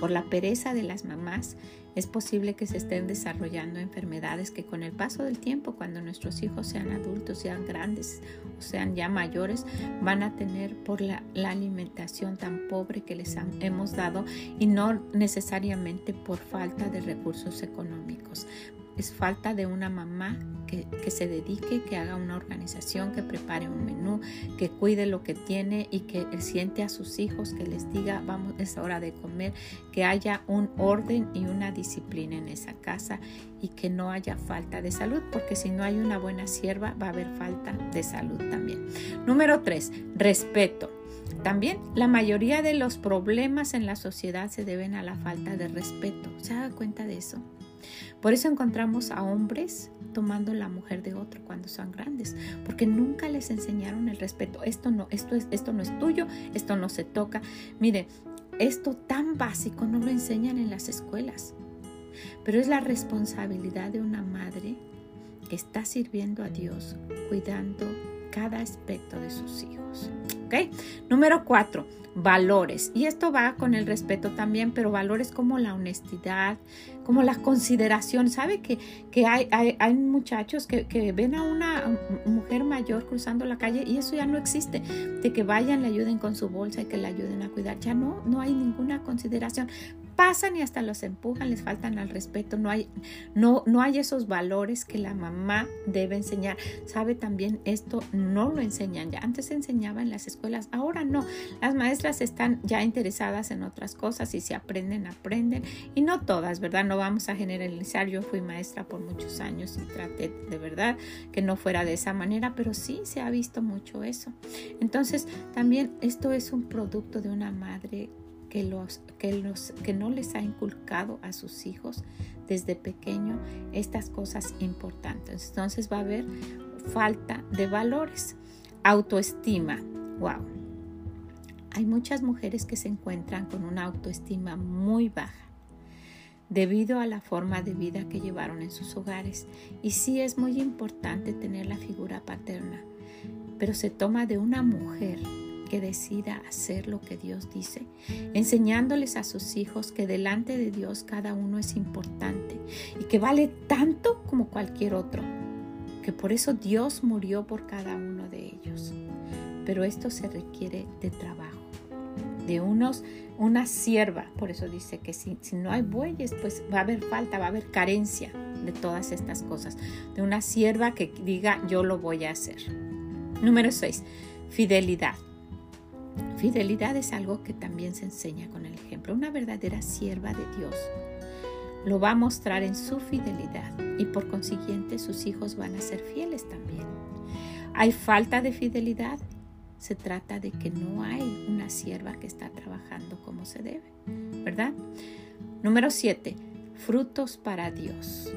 Por 0.00 0.10
la 0.10 0.24
pereza 0.24 0.74
de 0.74 0.82
las 0.82 1.04
mamás 1.04 1.56
es 1.94 2.08
posible 2.08 2.54
que 2.54 2.66
se 2.66 2.78
estén 2.78 3.06
desarrollando 3.06 3.78
enfermedades 3.78 4.50
que 4.50 4.64
con 4.64 4.82
el 4.82 4.90
paso 4.90 5.22
del 5.22 5.38
tiempo, 5.38 5.76
cuando 5.76 6.02
nuestros 6.02 6.42
hijos 6.42 6.66
sean 6.66 6.90
adultos, 6.90 7.38
sean 7.38 7.64
grandes 7.64 8.20
o 8.58 8.60
sean 8.60 8.96
ya 8.96 9.08
mayores, 9.08 9.66
van 10.02 10.24
a 10.24 10.34
tener 10.34 10.76
por 10.82 11.00
la, 11.00 11.22
alimentación 11.36 12.36
tan 12.36 12.66
pobre 12.68 13.02
que 13.02 13.14
les 13.14 13.36
hemos 13.60 13.92
dado 13.92 14.24
y 14.58 14.66
no 14.66 15.00
necesariamente 15.12 16.12
por 16.12 16.38
falta 16.38 16.88
de 16.88 17.02
recursos 17.02 17.62
económicos 17.62 18.48
es 18.96 19.12
falta 19.12 19.54
de 19.54 19.66
una 19.66 19.88
mamá 19.88 20.38
que, 20.66 21.10
se 21.10 21.28
dedique, 21.28 21.82
que 21.82 21.96
haga 21.96 22.16
una 22.16 22.36
organización, 22.36 23.12
que 23.12 23.22
prepare 23.22 23.68
un 23.68 23.84
menú, 23.84 24.20
que 24.58 24.70
cuide 24.70 25.06
lo 25.06 25.22
que 25.22 25.34
tiene 25.34 25.86
y 25.90 26.00
que 26.00 26.26
siente 26.40 26.82
a 26.82 26.88
sus 26.88 27.18
hijos, 27.18 27.54
que 27.54 27.64
les 27.64 27.92
diga, 27.92 28.22
vamos, 28.24 28.54
es 28.58 28.76
hora 28.76 29.00
de 29.00 29.12
comer, 29.12 29.52
que 29.92 30.04
haya 30.04 30.42
un 30.46 30.70
orden 30.76 31.28
y 31.34 31.44
una 31.44 31.70
disciplina 31.70 32.36
en 32.36 32.48
esa 32.48 32.72
casa 32.74 33.20
y 33.60 33.68
que 33.68 33.88
no 33.88 34.10
haya 34.10 34.36
falta 34.36 34.82
de 34.82 34.90
salud, 34.90 35.22
porque 35.30 35.56
si 35.56 35.70
no 35.70 35.84
hay 35.84 35.96
una 35.98 36.18
buena 36.18 36.46
sierva 36.46 36.94
va 37.00 37.06
a 37.06 37.10
haber 37.10 37.28
falta 37.36 37.72
de 37.92 38.02
salud 38.02 38.38
también. 38.50 38.86
Número 39.26 39.60
tres, 39.60 39.92
respeto. 40.16 40.90
También 41.42 41.78
la 41.94 42.08
mayoría 42.08 42.62
de 42.62 42.74
los 42.74 42.98
problemas 42.98 43.74
en 43.74 43.86
la 43.86 43.96
sociedad 43.96 44.50
se 44.50 44.64
deben 44.64 44.94
a 44.94 45.02
la 45.02 45.14
falta 45.14 45.56
de 45.56 45.68
respeto. 45.68 46.30
¿Se 46.38 46.54
da 46.54 46.70
cuenta 46.70 47.06
de 47.06 47.18
eso? 47.18 47.38
Por 48.20 48.32
eso 48.32 48.48
encontramos 48.48 49.10
a 49.10 49.22
hombres 49.22 49.90
tomando 50.12 50.54
la 50.54 50.68
mujer 50.68 51.02
de 51.02 51.14
otro 51.14 51.42
cuando 51.44 51.68
son 51.68 51.92
grandes, 51.92 52.36
porque 52.64 52.86
nunca 52.86 53.28
les 53.28 53.50
enseñaron 53.50 54.08
el 54.08 54.18
respeto. 54.18 54.62
Esto 54.62 54.90
no, 54.90 55.08
esto 55.10 55.34
es, 55.34 55.48
esto 55.50 55.72
no 55.72 55.82
es 55.82 55.98
tuyo, 55.98 56.26
esto 56.54 56.76
no 56.76 56.88
se 56.88 57.04
toca. 57.04 57.42
Mire, 57.80 58.06
esto 58.58 58.94
tan 58.94 59.36
básico 59.36 59.84
no 59.84 59.98
lo 59.98 60.08
enseñan 60.08 60.58
en 60.58 60.70
las 60.70 60.88
escuelas, 60.88 61.54
pero 62.44 62.60
es 62.60 62.68
la 62.68 62.80
responsabilidad 62.80 63.90
de 63.90 64.00
una 64.00 64.22
madre 64.22 64.76
que 65.48 65.56
está 65.56 65.84
sirviendo 65.84 66.42
a 66.42 66.48
Dios, 66.48 66.96
cuidando 67.28 67.86
cada 68.34 68.58
aspecto 68.58 69.20
de 69.20 69.30
sus 69.30 69.62
hijos. 69.62 70.10
¿Ok? 70.46 70.54
Número 71.08 71.44
cuatro, 71.44 71.86
valores. 72.14 72.90
Y 72.94 73.06
esto 73.06 73.30
va 73.30 73.54
con 73.54 73.74
el 73.74 73.86
respeto 73.86 74.30
también, 74.32 74.72
pero 74.72 74.90
valores 74.90 75.30
como 75.30 75.58
la 75.58 75.74
honestidad, 75.74 76.58
como 77.04 77.22
la 77.22 77.36
consideración. 77.36 78.28
¿Sabe 78.28 78.60
que, 78.60 78.78
que 79.10 79.26
hay, 79.26 79.48
hay, 79.50 79.94
muchachos 79.94 80.66
que, 80.66 80.86
que, 80.86 81.12
ven 81.12 81.34
a 81.34 81.42
una 81.42 81.96
mujer 82.26 82.64
mayor 82.64 83.06
cruzando 83.06 83.44
la 83.44 83.56
calle 83.56 83.84
y 83.86 83.98
eso 83.98 84.16
ya 84.16 84.26
no 84.26 84.36
existe? 84.36 84.80
De 85.22 85.32
que 85.32 85.44
vayan, 85.44 85.82
le 85.82 85.88
ayuden 85.88 86.18
con 86.18 86.34
su 86.34 86.48
bolsa 86.48 86.82
y 86.82 86.86
que 86.86 86.96
le 86.96 87.06
ayuden 87.06 87.42
a 87.42 87.48
cuidar. 87.48 87.78
Ya 87.80 87.94
no, 87.94 88.22
no 88.26 88.40
hay 88.40 88.52
ninguna 88.52 89.02
consideración 89.02 89.68
pasan 90.16 90.56
y 90.56 90.62
hasta 90.62 90.82
los 90.82 91.02
empujan, 91.02 91.50
les 91.50 91.62
faltan 91.62 91.98
al 91.98 92.08
respeto, 92.08 92.56
no 92.56 92.70
hay, 92.70 92.88
no, 93.34 93.62
no 93.66 93.82
hay 93.82 93.98
esos 93.98 94.26
valores 94.26 94.84
que 94.84 94.98
la 94.98 95.14
mamá 95.14 95.66
debe 95.86 96.16
enseñar. 96.16 96.56
Sabe 96.86 97.14
también 97.14 97.60
esto 97.64 98.02
no 98.12 98.50
lo 98.50 98.60
enseñan 98.60 99.10
ya. 99.10 99.20
Antes 99.20 99.46
se 99.46 99.54
enseñaba 99.54 100.02
en 100.02 100.10
las 100.10 100.26
escuelas, 100.26 100.68
ahora 100.72 101.04
no. 101.04 101.24
Las 101.60 101.74
maestras 101.74 102.20
están 102.20 102.60
ya 102.62 102.82
interesadas 102.82 103.50
en 103.50 103.62
otras 103.62 103.94
cosas 103.94 104.34
y 104.34 104.40
si 104.40 104.54
aprenden, 104.54 105.06
aprenden. 105.06 105.62
Y 105.94 106.02
no 106.02 106.20
todas, 106.20 106.60
¿verdad? 106.60 106.84
No 106.84 106.96
vamos 106.96 107.28
a 107.28 107.36
generalizar. 107.36 108.08
Yo 108.08 108.22
fui 108.22 108.40
maestra 108.40 108.84
por 108.84 109.00
muchos 109.00 109.40
años 109.40 109.78
y 109.82 109.86
traté 109.86 110.32
de 110.50 110.58
verdad 110.58 110.96
que 111.32 111.42
no 111.42 111.56
fuera 111.56 111.84
de 111.84 111.94
esa 111.94 112.12
manera, 112.12 112.54
pero 112.54 112.74
sí 112.74 113.00
se 113.04 113.20
ha 113.20 113.30
visto 113.30 113.62
mucho 113.62 114.02
eso. 114.02 114.32
Entonces, 114.80 115.26
también 115.54 115.92
esto 116.00 116.32
es 116.32 116.52
un 116.52 116.64
producto 116.64 117.20
de 117.20 117.30
una 117.30 117.50
madre 117.50 118.10
que, 118.54 118.62
los, 118.62 119.00
que, 119.18 119.32
los, 119.32 119.72
que 119.82 119.92
no 119.92 120.10
les 120.10 120.36
ha 120.36 120.40
inculcado 120.40 121.18
a 121.22 121.32
sus 121.32 121.66
hijos 121.66 122.04
desde 122.46 122.76
pequeño 122.76 123.40
estas 123.72 124.10
cosas 124.10 124.54
importantes. 124.60 125.48
Entonces 125.48 125.90
va 125.90 125.96
a 125.96 126.00
haber 126.02 126.24
falta 126.92 127.42
de 127.50 127.66
valores. 127.66 128.36
Autoestima. 128.84 129.82
Wow. 130.20 130.46
Hay 131.72 131.84
muchas 131.84 132.22
mujeres 132.22 132.64
que 132.64 132.76
se 132.76 132.86
encuentran 132.86 133.46
con 133.46 133.64
una 133.64 133.86
autoestima 133.86 134.54
muy 134.54 135.08
baja 135.08 135.48
debido 136.48 137.00
a 137.00 137.06
la 137.06 137.20
forma 137.20 137.60
de 137.60 137.74
vida 137.74 138.08
que 138.08 138.20
llevaron 138.20 138.62
en 138.62 138.70
sus 138.70 138.96
hogares. 138.96 139.48
Y 139.82 139.90
sí 139.90 140.20
es 140.20 140.38
muy 140.38 140.60
importante 140.60 141.32
tener 141.32 141.66
la 141.66 141.76
figura 141.76 142.20
paterna, 142.20 142.80
pero 143.58 143.74
se 143.74 143.90
toma 143.90 144.26
de 144.26 144.38
una 144.38 144.62
mujer 144.62 145.18
que 145.64 145.80
decida 145.80 146.42
hacer 146.48 146.86
lo 146.86 147.00
que 147.00 147.16
Dios 147.16 147.48
dice, 147.52 147.82
enseñándoles 148.34 149.16
a 149.16 149.24
sus 149.24 149.56
hijos 149.56 149.92
que 149.92 150.06
delante 150.06 150.56
de 150.56 150.70
Dios 150.70 151.04
cada 151.04 151.34
uno 151.34 151.58
es 151.58 151.76
importante 151.76 152.58
y 153.00 153.04
que 153.04 153.18
vale 153.18 153.48
tanto 153.66 154.22
como 154.28 154.48
cualquier 154.48 154.94
otro, 154.94 155.22
que 156.02 156.12
por 156.12 156.32
eso 156.32 156.52
Dios 156.52 157.02
murió 157.02 157.46
por 157.46 157.66
cada 157.66 157.96
uno 157.96 158.28
de 158.28 158.46
ellos. 158.46 158.92
Pero 159.64 159.84
esto 159.84 160.10
se 160.10 160.28
requiere 160.28 160.86
de 161.00 161.10
trabajo. 161.10 161.60
de 162.46 162.60
unos, 162.60 163.02
una 163.38 163.66
sierva, 163.66 164.26
por 164.38 164.50
eso 164.50 164.68
dice 164.68 164.98
que 164.98 165.14
si, 165.14 165.38
si 165.40 165.56
no 165.56 165.72
hay 165.72 165.80
bueyes, 165.80 166.34
pues 166.42 166.62
va 166.72 166.78
a 166.78 166.82
haber 166.82 167.02
falta, 167.02 167.38
va 167.38 167.46
a 167.46 167.48
haber 167.48 167.70
carencia 167.70 168.30
de 168.64 168.72
todas 168.72 169.12
estas 169.12 169.42
cosas, 169.42 169.78
de 170.14 170.20
una 170.20 170.42
sierva 170.42 170.94
que 170.94 171.12
diga 171.24 171.66
yo 171.66 171.82
lo 171.82 171.98
voy 171.98 172.24
a 172.24 172.32
hacer. 172.32 172.70
Número 173.42 173.72
6, 173.72 174.02
fidelidad. 174.50 175.14
Fidelidad 176.44 176.94
es 176.94 177.14
algo 177.14 177.42
que 177.42 177.54
también 177.54 177.94
se 177.94 178.04
enseña 178.04 178.50
con 178.50 178.66
el 178.66 178.74
ejemplo. 178.74 179.14
Una 179.14 179.30
verdadera 179.30 179.80
sierva 179.80 180.34
de 180.34 180.44
Dios 180.58 180.74
lo 181.86 181.98
va 181.98 182.10
a 182.10 182.14
mostrar 182.14 182.62
en 182.62 182.76
su 182.76 183.00
fidelidad 183.00 183.72
y 183.98 184.04
por 184.04 184.28
consiguiente 184.28 184.98
sus 184.98 185.24
hijos 185.24 185.56
van 185.56 185.74
a 185.74 185.80
ser 185.80 186.00
fieles 186.00 186.46
también. 186.46 186.84
Hay 187.72 187.92
falta 187.92 188.42
de 188.42 188.52
fidelidad, 188.52 189.18
se 189.78 189.94
trata 189.94 190.38
de 190.38 190.50
que 190.50 190.68
no 190.68 191.02
hay 191.02 191.46
una 191.48 191.70
sierva 191.70 192.12
que 192.20 192.26
está 192.26 192.50
trabajando 192.50 193.18
como 193.22 193.46
se 193.46 193.62
debe, 193.62 193.90
¿verdad? 194.44 194.74
Número 195.62 195.90
7. 195.90 196.36
Frutos 196.74 197.38
para 197.38 197.70
Dios. 197.70 198.34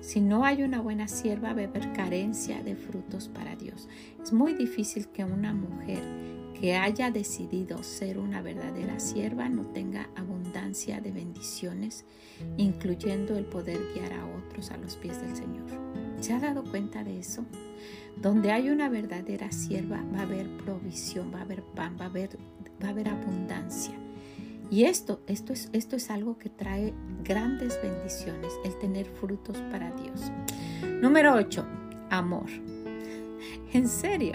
Si 0.00 0.20
no 0.20 0.44
hay 0.44 0.64
una 0.64 0.80
buena 0.80 1.06
sierva, 1.06 1.52
va 1.52 1.60
a 1.60 1.64
haber 1.64 1.92
carencia 1.92 2.60
de 2.64 2.74
frutos 2.74 3.28
para 3.28 3.54
Dios. 3.54 3.88
Es 4.20 4.32
muy 4.32 4.54
difícil 4.54 5.06
que 5.06 5.22
una 5.22 5.54
mujer 5.54 6.37
que 6.60 6.74
haya 6.76 7.10
decidido 7.10 7.82
ser 7.82 8.18
una 8.18 8.42
verdadera 8.42 8.98
sierva 8.98 9.48
no 9.48 9.66
tenga 9.66 10.08
abundancia 10.16 11.00
de 11.00 11.12
bendiciones, 11.12 12.04
incluyendo 12.56 13.36
el 13.36 13.44
poder 13.44 13.78
guiar 13.94 14.12
a 14.12 14.26
otros 14.26 14.70
a 14.70 14.76
los 14.76 14.96
pies 14.96 15.20
del 15.20 15.36
Señor. 15.36 15.66
¿Se 16.20 16.32
ha 16.32 16.40
dado 16.40 16.64
cuenta 16.64 17.04
de 17.04 17.18
eso? 17.18 17.44
Donde 18.16 18.50
hay 18.50 18.70
una 18.70 18.88
verdadera 18.88 19.52
sierva 19.52 20.04
va 20.12 20.20
a 20.20 20.22
haber 20.22 20.48
provisión, 20.58 21.32
va 21.32 21.38
a 21.38 21.42
haber 21.42 21.62
pan, 21.62 21.96
va 21.98 22.06
a 22.06 22.08
haber, 22.08 22.36
va 22.82 22.88
a 22.88 22.90
haber 22.90 23.08
abundancia. 23.08 23.94
Y 24.70 24.84
esto, 24.84 25.22
esto 25.28 25.52
es, 25.52 25.70
esto 25.72 25.96
es 25.96 26.10
algo 26.10 26.38
que 26.38 26.50
trae 26.50 26.92
grandes 27.22 27.80
bendiciones, 27.80 28.52
el 28.64 28.76
tener 28.80 29.06
frutos 29.06 29.56
para 29.70 29.92
Dios. 29.92 30.32
Número 31.00 31.34
8, 31.34 31.64
amor. 32.10 32.46
En 33.72 33.88
serio, 33.88 34.34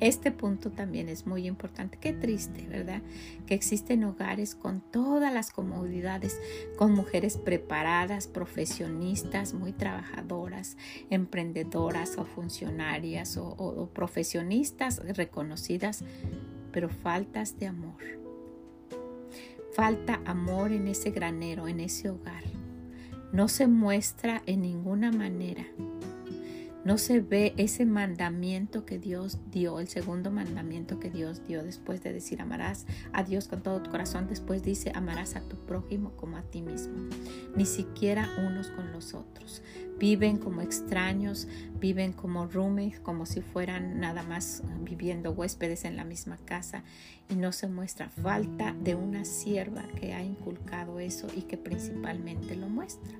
este 0.00 0.32
punto 0.32 0.70
también 0.70 1.08
es 1.08 1.26
muy 1.26 1.46
importante. 1.46 1.98
Qué 1.98 2.12
triste, 2.12 2.66
¿verdad? 2.68 3.00
Que 3.46 3.54
existen 3.54 4.04
hogares 4.04 4.54
con 4.54 4.80
todas 4.80 5.32
las 5.32 5.50
comodidades, 5.50 6.40
con 6.76 6.92
mujeres 6.92 7.36
preparadas, 7.36 8.26
profesionistas, 8.26 9.54
muy 9.54 9.72
trabajadoras, 9.72 10.76
emprendedoras 11.10 12.18
o 12.18 12.24
funcionarias 12.24 13.36
o, 13.36 13.88
profesionistas 13.94 15.00
reconocidas, 15.16 16.04
pero 16.72 16.88
faltas 16.88 17.58
de 17.58 17.68
amor. 17.68 18.02
Falta 19.74 20.20
amor 20.24 20.72
en 20.72 20.88
ese 20.88 21.10
granero, 21.10 21.68
en 21.68 21.80
ese 21.80 22.10
hogar. 22.10 22.44
No 23.32 23.48
se 23.48 23.66
muestra 23.66 24.42
en 24.46 24.62
ninguna 24.62 25.10
manera 25.10 25.66
no 26.84 26.98
se 26.98 27.20
ve 27.20 27.54
ese 27.56 27.86
mandamiento 27.86 28.84
que 28.84 28.98
Dios 28.98 29.38
dio, 29.50 29.80
el 29.80 29.88
segundo 29.88 30.30
mandamiento 30.30 31.00
que 31.00 31.10
Dios 31.10 31.46
dio 31.46 31.62
después 31.62 32.02
de 32.02 32.12
decir 32.12 32.42
amarás 32.42 32.86
a 33.12 33.22
Dios 33.22 33.48
con 33.48 33.62
todo 33.62 33.82
tu 33.82 33.90
corazón, 33.90 34.26
después 34.28 34.62
dice 34.62 34.92
amarás 34.94 35.34
a 35.34 35.40
tu 35.40 35.56
prójimo 35.56 36.12
como 36.16 36.36
a 36.36 36.42
ti 36.42 36.60
mismo, 36.60 37.08
ni 37.56 37.64
siquiera 37.64 38.28
unos 38.46 38.68
con 38.68 38.92
los 38.92 39.14
otros. 39.14 39.62
Viven 39.96 40.38
como 40.38 40.60
extraños, 40.60 41.46
viven 41.78 42.12
como 42.12 42.46
roommates, 42.46 42.98
como 42.98 43.26
si 43.26 43.40
fueran 43.40 44.00
nada 44.00 44.24
más 44.24 44.64
viviendo 44.80 45.30
huéspedes 45.30 45.84
en 45.84 45.96
la 45.96 46.04
misma 46.04 46.36
casa 46.36 46.82
y 47.30 47.36
no 47.36 47.52
se 47.52 47.68
muestra 47.68 48.10
falta 48.10 48.74
de 48.82 48.96
una 48.96 49.24
sierva 49.24 49.84
que 49.94 50.12
ha 50.12 50.22
inculcado 50.22 50.98
eso 50.98 51.28
y 51.34 51.42
que 51.42 51.56
principalmente 51.56 52.56
lo 52.56 52.68
muestra. 52.68 53.16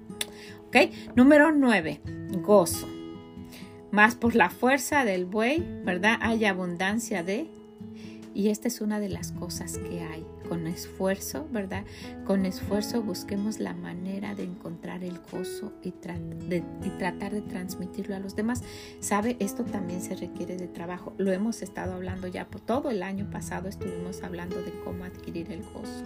¿Ok? 0.67 0.77
Número 1.15 1.53
9, 1.53 2.01
gozo 2.43 3.04
más 3.95 4.17
por 4.17 4.35
la 4.35 4.51
fuerza 4.51 5.05
del 5.05 5.25
buey, 5.25 5.65
¿verdad? 5.85 6.19
Hay 6.21 6.45
abundancia 6.45 7.23
de... 7.23 7.49
Y 8.35 8.49
esta 8.49 8.67
es 8.67 8.81
una 8.81 8.99
de 8.99 9.09
las 9.09 9.31
cosas 9.31 9.79
que 9.79 10.01
hay 10.01 10.27
con 10.49 10.67
esfuerzo, 10.67 11.47
¿verdad? 11.53 11.85
Con 12.27 12.45
esfuerzo 12.45 13.01
busquemos 13.01 13.61
la 13.61 13.73
manera 13.73 14.35
de 14.35 14.43
encontrar 14.43 15.05
el 15.05 15.21
gozo 15.21 15.73
y, 15.83 15.93
tratar 16.99 17.33
de 17.33 17.43
transmitirlo 17.43 18.17
a 18.17 18.19
los 18.19 18.35
demás. 18.35 18.65
¿Sabe? 18.99 19.37
Esto 19.39 19.65
también 19.65 20.03
se 20.03 20.17
requiere 20.17 20.57
de 20.57 20.67
trabajo. 20.67 21.13
Lo 21.17 21.31
hemos 21.31 21.63
estado 21.63 21.93
hablando 21.95 22.27
ya 22.27 22.49
por 22.49 22.61
todo 22.61 22.91
el 22.91 23.05
año 23.05 23.31
pasado, 23.31 23.69
estuvimos 23.69 24.25
hablando 24.25 24.61
de 24.61 24.73
cómo 24.85 25.05
adquirir 25.05 25.53
el 25.53 25.63
gozo. 25.63 26.03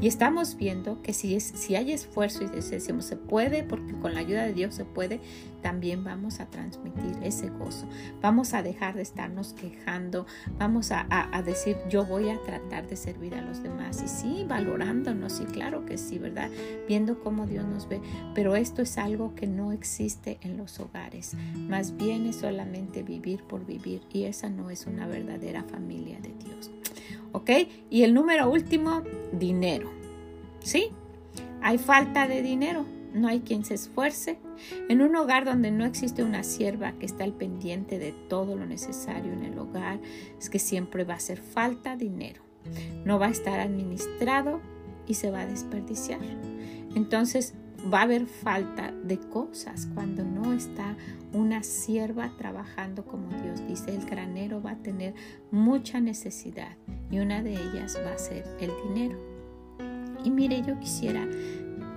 Y 0.00 0.08
estamos 0.08 0.56
viendo 0.56 1.00
que 1.00 1.14
si, 1.14 1.34
es, 1.34 1.44
si 1.44 1.76
hay 1.76 1.92
esfuerzo 1.92 2.44
y 2.44 2.48
decimos 2.48 3.06
se 3.06 3.16
puede, 3.16 3.62
porque 3.62 3.94
con 3.94 4.12
la 4.12 4.20
ayuda 4.20 4.44
de 4.44 4.52
Dios 4.52 4.74
se 4.74 4.84
puede, 4.84 5.20
también 5.64 6.04
vamos 6.04 6.40
a 6.40 6.46
transmitir 6.50 7.16
ese 7.22 7.48
gozo. 7.48 7.88
Vamos 8.20 8.52
a 8.52 8.62
dejar 8.62 8.96
de 8.96 9.00
estarnos 9.00 9.54
quejando, 9.54 10.26
vamos 10.58 10.92
a, 10.92 11.06
a 11.08 11.42
decir 11.42 11.78
yo 11.88 12.04
voy 12.04 12.28
a 12.28 12.38
tratar 12.42 12.86
de 12.86 12.96
servir 12.96 13.34
a 13.34 13.40
los 13.40 13.62
demás. 13.62 14.02
Y 14.04 14.08
sí, 14.08 14.44
valorándonos, 14.46 15.40
y 15.40 15.46
claro 15.46 15.86
que 15.86 15.96
sí, 15.96 16.18
¿verdad? 16.18 16.50
Viendo 16.86 17.18
cómo 17.18 17.46
Dios 17.46 17.64
nos 17.64 17.88
ve. 17.88 18.02
Pero 18.34 18.56
esto 18.56 18.82
es 18.82 18.98
algo 18.98 19.34
que 19.34 19.46
no 19.46 19.72
existe 19.72 20.36
en 20.42 20.58
los 20.58 20.78
hogares. 20.80 21.34
Más 21.56 21.96
bien 21.96 22.26
es 22.26 22.36
solamente 22.36 23.02
vivir 23.02 23.42
por 23.44 23.64
vivir. 23.64 24.02
Y 24.12 24.24
esa 24.24 24.50
no 24.50 24.68
es 24.68 24.86
una 24.86 25.06
verdadera 25.06 25.64
familia 25.64 26.20
de 26.20 26.34
Dios. 26.44 26.70
¿Ok? 27.32 27.50
Y 27.88 28.02
el 28.02 28.12
número 28.12 28.50
último, 28.50 29.02
dinero. 29.32 29.90
¿Sí? 30.60 30.90
Hay 31.62 31.78
falta 31.78 32.28
de 32.28 32.42
dinero. 32.42 32.84
No 33.14 33.28
hay 33.28 33.40
quien 33.40 33.64
se 33.64 33.74
esfuerce. 33.74 34.38
En 34.88 35.00
un 35.00 35.16
hogar 35.16 35.44
donde 35.44 35.70
no 35.70 35.86
existe 35.86 36.22
una 36.22 36.42
sierva 36.42 36.92
que 36.92 37.06
está 37.06 37.24
al 37.24 37.32
pendiente 37.32 37.98
de 37.98 38.12
todo 38.28 38.56
lo 38.56 38.66
necesario 38.66 39.32
en 39.32 39.44
el 39.44 39.58
hogar, 39.58 40.00
es 40.38 40.50
que 40.50 40.58
siempre 40.58 41.04
va 41.04 41.14
a 41.14 41.18
hacer 41.18 41.38
falta 41.38 41.96
dinero 41.96 42.44
no 43.04 43.18
va 43.18 43.26
a 43.26 43.30
estar 43.30 43.60
administrado 43.60 44.60
y 45.06 45.14
se 45.14 45.30
va 45.30 45.42
a 45.42 45.46
desperdiciar. 45.46 46.20
Entonces 46.94 47.54
va 47.92 48.00
a 48.00 48.02
haber 48.02 48.26
falta 48.26 48.92
de 49.04 49.18
cosas 49.18 49.88
cuando 49.94 50.24
no 50.24 50.52
está 50.52 50.96
una 51.32 51.62
sierva 51.62 52.32
trabajando 52.38 53.04
como 53.04 53.28
Dios 53.42 53.66
dice. 53.68 53.94
El 53.94 54.06
granero 54.06 54.62
va 54.62 54.72
a 54.72 54.82
tener 54.82 55.14
mucha 55.50 56.00
necesidad 56.00 56.76
y 57.10 57.18
una 57.18 57.42
de 57.42 57.52
ellas 57.52 57.98
va 58.04 58.12
a 58.12 58.18
ser 58.18 58.44
el 58.60 58.70
dinero. 58.88 59.18
Y 60.24 60.30
mire, 60.30 60.62
yo 60.62 60.78
quisiera 60.80 61.28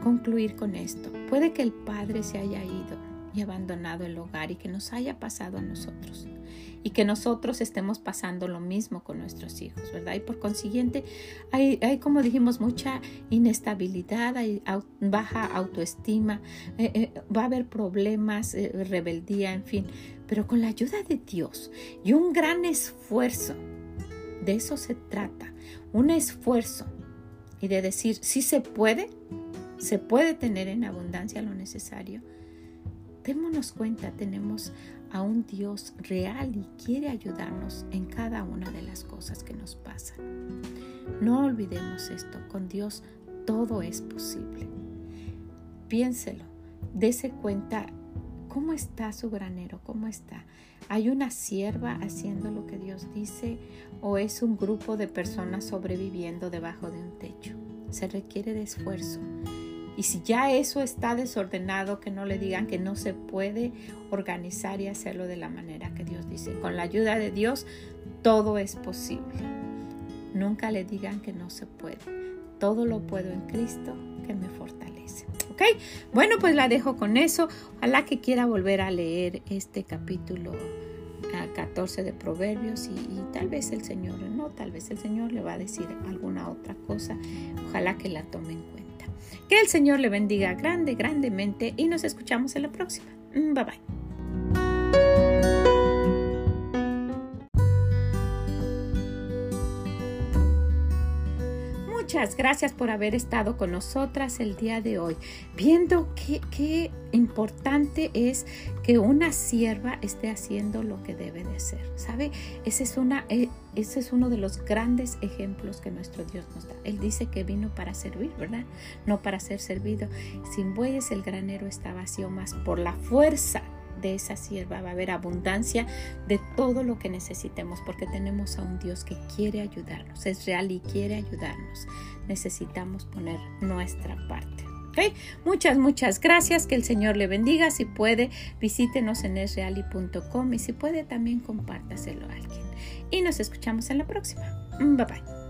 concluir 0.07 0.55
con 0.55 0.75
esto. 0.75 1.11
Puede 1.29 1.51
que 1.51 1.61
el 1.61 1.73
padre 1.73 2.23
se 2.23 2.37
haya 2.37 2.63
ido 2.63 2.97
y 3.33 3.41
abandonado 3.41 4.05
el 4.05 4.17
hogar 4.17 4.51
y 4.51 4.55
que 4.55 4.69
nos 4.69 4.93
haya 4.93 5.19
pasado 5.19 5.57
a 5.57 5.61
nosotros 5.61 6.29
y 6.81 6.91
que 6.91 7.03
nosotros 7.03 7.59
estemos 7.59 7.99
pasando 7.99 8.47
lo 8.47 8.61
mismo 8.61 9.03
con 9.03 9.19
nuestros 9.19 9.61
hijos, 9.61 9.91
¿verdad? 9.91 10.15
Y 10.15 10.21
por 10.21 10.39
consiguiente 10.39 11.03
hay, 11.51 11.99
como 11.99 12.21
dijimos, 12.21 12.61
mucha 12.61 13.01
inestabilidad, 13.29 14.37
hay 14.37 14.61
baja 15.01 15.43
autoestima, 15.45 16.41
eh, 16.77 16.91
eh, 16.93 17.21
va 17.35 17.41
a 17.41 17.45
haber 17.47 17.65
problemas, 17.65 18.53
eh, 18.53 18.71
rebeldía, 18.89 19.51
en 19.51 19.65
fin, 19.65 19.87
pero 20.25 20.47
con 20.47 20.61
la 20.61 20.69
ayuda 20.69 21.03
de 21.03 21.17
Dios 21.17 21.69
y 22.05 22.13
un 22.13 22.31
gran 22.31 22.63
esfuerzo, 22.63 23.55
de 24.45 24.53
eso 24.53 24.77
se 24.77 24.95
trata, 24.95 25.53
un 25.91 26.11
esfuerzo 26.11 26.85
y 27.59 27.67
de 27.67 27.81
decir, 27.81 28.17
si 28.21 28.41
se 28.41 28.61
puede, 28.61 29.09
se 29.77 29.99
puede 29.99 30.33
tener 30.33 30.67
en 30.67 30.83
abundancia 30.83 31.41
lo 31.41 31.53
necesario. 31.53 32.21
Démonos 33.23 33.73
cuenta, 33.73 34.11
tenemos 34.11 34.71
a 35.11 35.21
un 35.21 35.45
Dios 35.45 35.93
real 35.99 36.55
y 36.55 36.83
quiere 36.83 37.09
ayudarnos 37.09 37.85
en 37.91 38.05
cada 38.05 38.43
una 38.43 38.71
de 38.71 38.81
las 38.81 39.03
cosas 39.03 39.43
que 39.43 39.53
nos 39.53 39.75
pasan. 39.75 40.61
No 41.21 41.45
olvidemos 41.45 42.09
esto, 42.09 42.39
con 42.49 42.67
Dios 42.67 43.03
todo 43.45 43.81
es 43.81 44.01
posible. 44.01 44.67
Piénselo, 45.87 46.43
dése 46.93 47.29
cuenta 47.29 47.87
cómo 48.49 48.73
está 48.73 49.13
su 49.13 49.29
granero, 49.29 49.79
cómo 49.83 50.07
está. 50.07 50.43
¿Hay 50.89 51.09
una 51.09 51.31
sierva 51.31 51.93
haciendo 52.01 52.51
lo 52.51 52.65
que 52.65 52.77
Dios 52.77 53.07
dice 53.13 53.57
o 54.01 54.17
es 54.17 54.41
un 54.41 54.57
grupo 54.57 54.97
de 54.97 55.07
personas 55.07 55.65
sobreviviendo 55.65 56.49
debajo 56.49 56.89
de 56.89 56.99
un 56.99 57.17
techo? 57.19 57.53
Se 57.89 58.07
requiere 58.07 58.53
de 58.53 58.63
esfuerzo 58.63 59.19
y 59.97 60.03
si 60.03 60.21
ya 60.21 60.51
eso 60.53 60.81
está 60.81 61.15
desordenado, 61.15 61.99
que 61.99 62.11
no 62.11 62.25
le 62.25 62.37
digan 62.37 62.67
que 62.67 62.77
no 62.77 62.95
se 62.95 63.15
puede 63.15 63.73
organizar 64.11 64.79
y 64.79 64.87
hacerlo 64.87 65.25
de 65.27 65.37
la 65.37 65.49
manera 65.49 65.93
que 65.95 66.03
Dios 66.03 66.29
dice. 66.29 66.53
Con 66.59 66.77
la 66.77 66.83
ayuda 66.83 67.17
de 67.17 67.31
Dios, 67.31 67.65
todo 68.21 68.59
es 68.59 68.75
posible. 68.75 69.41
Nunca 70.35 70.69
le 70.69 70.85
digan 70.85 71.19
que 71.19 71.33
no 71.33 71.49
se 71.49 71.65
puede. 71.65 71.97
Todo 72.59 72.85
lo 72.85 72.99
puedo 72.99 73.31
en 73.31 73.41
Cristo 73.41 73.95
que 74.27 74.35
me 74.35 74.47
fortalece. 74.49 75.25
¿Ok? 75.51 75.63
Bueno, 76.13 76.35
pues 76.39 76.53
la 76.53 76.67
dejo 76.67 76.95
con 76.95 77.17
eso. 77.17 77.49
Ojalá 77.77 78.05
que 78.05 78.19
quiera 78.19 78.45
volver 78.45 78.81
a 78.81 78.91
leer 78.91 79.41
este 79.49 79.83
capítulo 79.83 80.53
14 81.55 82.03
de 82.03 82.13
Proverbios 82.13 82.87
y, 82.87 83.21
tal 83.33 83.49
vez 83.49 83.71
el 83.71 83.83
Señor, 83.83 84.19
no, 84.19 84.47
tal 84.49 84.71
vez 84.71 84.91
el 84.91 84.97
Señor 84.97 85.31
le 85.31 85.41
va 85.41 85.53
a 85.53 85.57
decir 85.57 85.87
alguna 86.07 86.49
otra 86.49 86.75
cosa. 86.85 87.17
Ojalá 87.67 87.97
que 87.97 88.09
la 88.09 88.23
tome 88.23 88.53
en 88.53 88.61
cuenta. 88.61 88.86
Que 89.49 89.59
el 89.59 89.67
Señor 89.67 89.99
le 89.99 90.09
bendiga 90.09 90.53
grande, 90.53 90.95
grandemente 90.95 91.73
y 91.77 91.87
nos 91.87 92.03
escuchamos 92.03 92.55
en 92.55 92.63
la 92.63 92.71
próxima. 92.71 93.07
Mm, 93.33 93.53
bye 93.53 93.63
bye. 93.63 93.96
Gracias 102.35 102.73
por 102.73 102.89
haber 102.89 103.13
estado 103.13 103.57
con 103.57 103.71
nosotras 103.71 104.39
el 104.39 104.55
día 104.55 104.81
de 104.81 104.97
hoy, 104.97 105.15
viendo 105.55 106.15
qué, 106.15 106.41
qué 106.49 106.89
importante 107.11 108.09
es 108.15 108.47
que 108.81 108.97
una 108.97 109.31
sierva 109.31 109.99
esté 110.01 110.31
haciendo 110.31 110.81
lo 110.81 111.03
que 111.03 111.13
debe 111.13 111.43
de 111.43 111.55
hacer. 111.55 111.79
¿Sabe? 111.95 112.31
Ese 112.65 112.85
es, 112.85 112.97
una, 112.97 113.25
eh, 113.29 113.49
ese 113.75 113.99
es 113.99 114.11
uno 114.13 114.31
de 114.31 114.37
los 114.37 114.65
grandes 114.65 115.19
ejemplos 115.21 115.79
que 115.79 115.91
nuestro 115.91 116.25
Dios 116.25 116.43
nos 116.55 116.67
da. 116.67 116.73
Él 116.85 116.97
dice 116.99 117.27
que 117.27 117.43
vino 117.43 117.69
para 117.75 117.93
servir, 117.93 118.31
¿verdad? 118.39 118.65
No 119.05 119.21
para 119.21 119.39
ser 119.39 119.59
servido. 119.59 120.09
Sin 120.55 120.73
bueyes 120.73 121.11
el 121.11 121.21
granero 121.21 121.67
está 121.67 121.93
vacío, 121.93 122.31
más 122.31 122.55
por 122.55 122.79
la 122.79 122.93
fuerza 122.93 123.61
de 124.01 124.15
esa 124.15 124.35
sierva 124.35 124.81
va 124.81 124.89
a 124.89 124.91
haber 124.91 125.11
abundancia 125.11 125.85
de 126.27 126.39
todo 126.55 126.83
lo 126.83 126.99
que 126.99 127.09
necesitemos 127.09 127.79
porque 127.85 128.07
tenemos 128.07 128.57
a 128.57 128.63
un 128.63 128.79
Dios 128.79 129.03
que 129.03 129.17
quiere 129.35 129.61
ayudarnos, 129.61 130.25
es 130.25 130.45
real 130.45 130.71
y 130.71 130.79
quiere 130.79 131.15
ayudarnos. 131.15 131.87
Necesitamos 132.27 133.05
poner 133.05 133.39
nuestra 133.61 134.17
parte. 134.27 134.65
¿Okay? 134.89 135.13
Muchas, 135.45 135.77
muchas 135.77 136.19
gracias. 136.19 136.65
Que 136.65 136.75
el 136.75 136.83
Señor 136.83 137.17
le 137.17 137.27
bendiga. 137.27 137.69
Si 137.69 137.85
puede, 137.85 138.31
visítenos 138.59 139.23
en 139.23 139.37
esreali.com 139.37 140.53
y 140.53 140.59
si 140.59 140.73
puede, 140.73 141.03
también 141.03 141.39
compártaselo 141.39 142.25
a 142.27 142.33
alguien. 142.33 142.61
Y 143.11 143.21
nos 143.21 143.39
escuchamos 143.39 143.89
en 143.91 143.99
la 143.99 144.07
próxima. 144.07 144.67
Bye 144.79 145.05
bye. 145.05 145.46